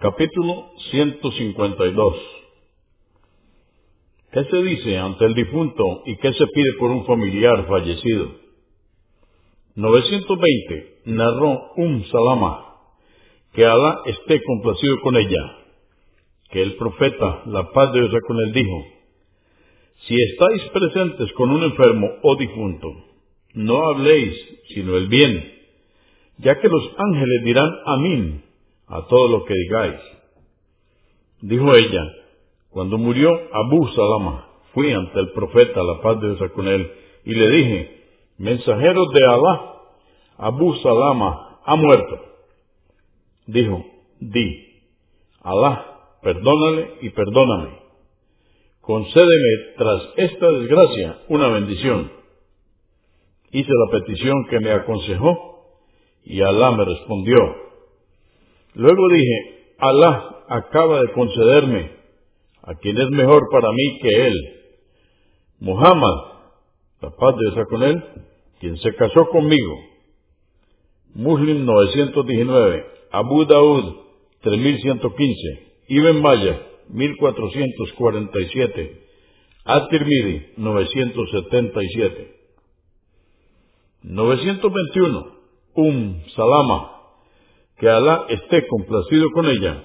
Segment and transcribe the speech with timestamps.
[0.00, 2.14] Capítulo 152
[4.30, 8.30] ¿Qué se dice ante el difunto y qué se pide por un familiar fallecido?
[9.74, 11.00] 920.
[11.06, 12.76] Narró Um Salama,
[13.52, 15.56] que Alá esté complacido con ella,
[16.52, 18.86] que el profeta, la paz de Dios con él, dijo,
[20.06, 22.86] Si estáis presentes con un enfermo o difunto,
[23.54, 24.32] no habléis
[24.68, 25.54] sino el bien,
[26.36, 28.47] ya que los ángeles dirán amén
[28.88, 30.00] a todo lo que digáis.
[31.40, 32.02] Dijo ella,
[32.70, 36.90] cuando murió Abu Salama, fui ante el profeta, la paz de Dios con él,
[37.24, 38.04] y le dije,
[38.38, 39.74] mensajero de Alá,
[40.38, 42.20] Abu Salama ha muerto.
[43.46, 43.84] Dijo,
[44.20, 44.82] di,
[45.42, 45.84] Alá,
[46.22, 47.78] perdónale y perdóname.
[48.80, 52.10] Concédeme tras esta desgracia una bendición.
[53.50, 55.80] Hice la petición que me aconsejó
[56.24, 57.67] y Alá me respondió.
[58.78, 61.90] Luego dije, Alá acaba de concederme
[62.62, 64.34] a quien es mejor para mí que él.
[65.58, 66.14] Muhammad,
[67.00, 68.00] la paz de Dios con él,
[68.60, 69.80] quien se casó conmigo.
[71.12, 73.96] Muslim 919, Abu Daud
[74.42, 75.34] 3115,
[75.88, 79.02] Ibn Maya 1447,
[79.64, 82.36] At-Tirmidhi 977.
[84.04, 85.32] 921,
[85.74, 86.97] Um Salama
[87.78, 89.84] que Alá esté complacido con ella,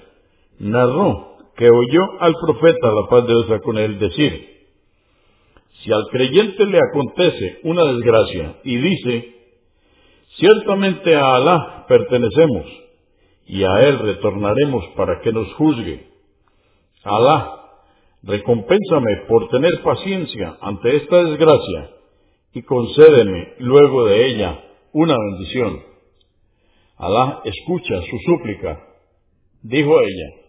[0.58, 4.54] narró que oyó al profeta, la paz de Dios con él, decir,
[5.82, 9.34] si al creyente le acontece una desgracia y dice,
[10.36, 12.66] ciertamente a Alá pertenecemos
[13.46, 16.08] y a Él retornaremos para que nos juzgue.
[17.02, 17.60] Alá,
[18.22, 21.90] recompénsame por tener paciencia ante esta desgracia
[22.54, 25.93] y concédeme luego de ella una bendición.
[26.96, 28.80] Alá escucha su súplica.
[29.62, 30.44] Dijo ella,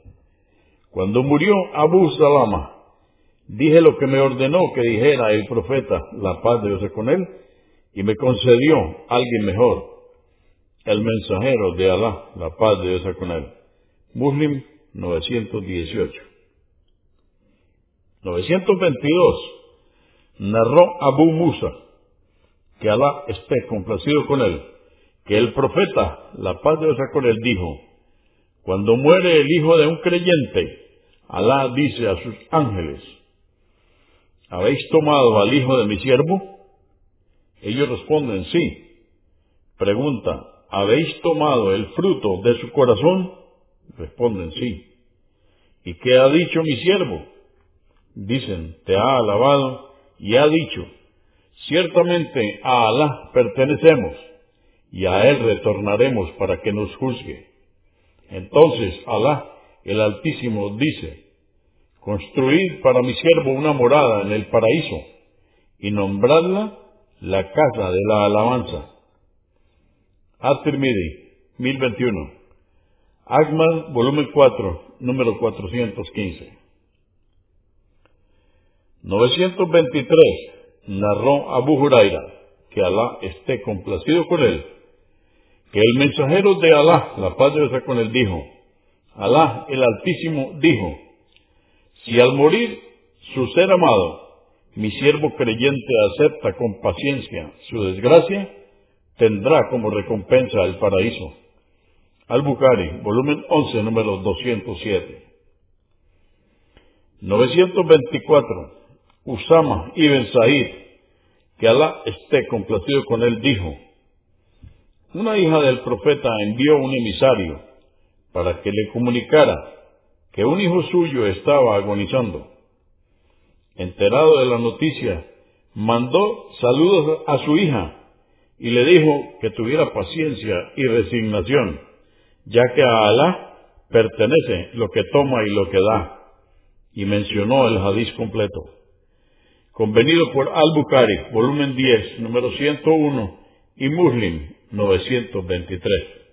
[0.92, 2.72] cuando murió Abu Salama,
[3.48, 7.28] dije lo que me ordenó que dijera el profeta, la paz de Dios con él,
[7.94, 8.76] y me concedió
[9.08, 9.86] alguien mejor,
[10.86, 13.48] el mensajero de Alá, la paz de Dios con él.
[14.14, 14.64] Muslim
[14.94, 16.22] 918.
[18.22, 19.36] 922.
[20.38, 21.72] Narró Abu Musa,
[22.80, 24.75] que Alá esté complacido con él
[25.26, 27.82] que el profeta, la paz de Dios con él, dijo,
[28.62, 30.82] cuando muere el hijo de un creyente,
[31.28, 33.02] Alá dice a sus ángeles,
[34.50, 36.60] ¿habéis tomado al hijo de mi siervo?
[37.62, 38.84] Ellos responden, sí.
[39.78, 43.34] Pregunta, ¿habéis tomado el fruto de su corazón?
[43.98, 44.94] Responden, sí.
[45.86, 47.26] ¿Y qué ha dicho mi siervo?
[48.14, 50.86] Dicen, te ha alabado y ha dicho,
[51.68, 54.16] ciertamente a Alá pertenecemos
[54.96, 57.48] y a Él retornaremos para que nos juzgue.
[58.30, 59.46] Entonces Alá,
[59.84, 61.26] el Altísimo, dice,
[62.00, 65.02] construid para mi siervo una morada en el paraíso
[65.80, 66.80] y nombradla
[67.20, 68.90] la casa de la alabanza.
[70.40, 72.32] At-Tirmidhi, 1021.
[73.26, 76.58] Agmal, volumen 4, número 415.
[79.04, 80.08] 923.
[80.88, 82.22] Narró Abu Huraira,
[82.70, 84.66] que Alá esté complacido con él,
[85.82, 88.42] el mensajero de Alá, la paz de con él, dijo,
[89.16, 90.98] Alá el Altísimo dijo,
[92.06, 92.80] si al morir
[93.34, 94.22] su ser amado,
[94.76, 98.50] mi siervo creyente acepta con paciencia su desgracia,
[99.18, 101.34] tendrá como recompensa el paraíso.
[102.28, 105.24] Al-Bukhari, volumen 11, número 207.
[107.22, 108.72] 924.
[109.26, 110.68] Usama ibn Said,
[111.58, 113.85] que Alá esté complacido con él, dijo,
[115.16, 117.62] una hija del profeta envió un emisario
[118.34, 119.56] para que le comunicara
[120.34, 122.48] que un hijo suyo estaba agonizando.
[123.76, 125.26] Enterado de la noticia,
[125.74, 127.96] mandó saludos a su hija
[128.60, 129.10] y le dijo
[129.40, 131.80] que tuviera paciencia y resignación,
[132.48, 133.54] ya que a Alá
[133.90, 136.20] pertenece lo que toma y lo que da,
[136.94, 138.66] y mencionó el hadiz completo.
[139.72, 143.40] Convenido por Al-Bukhari, volumen 10, número 101,
[143.78, 146.25] y Muslim, 923.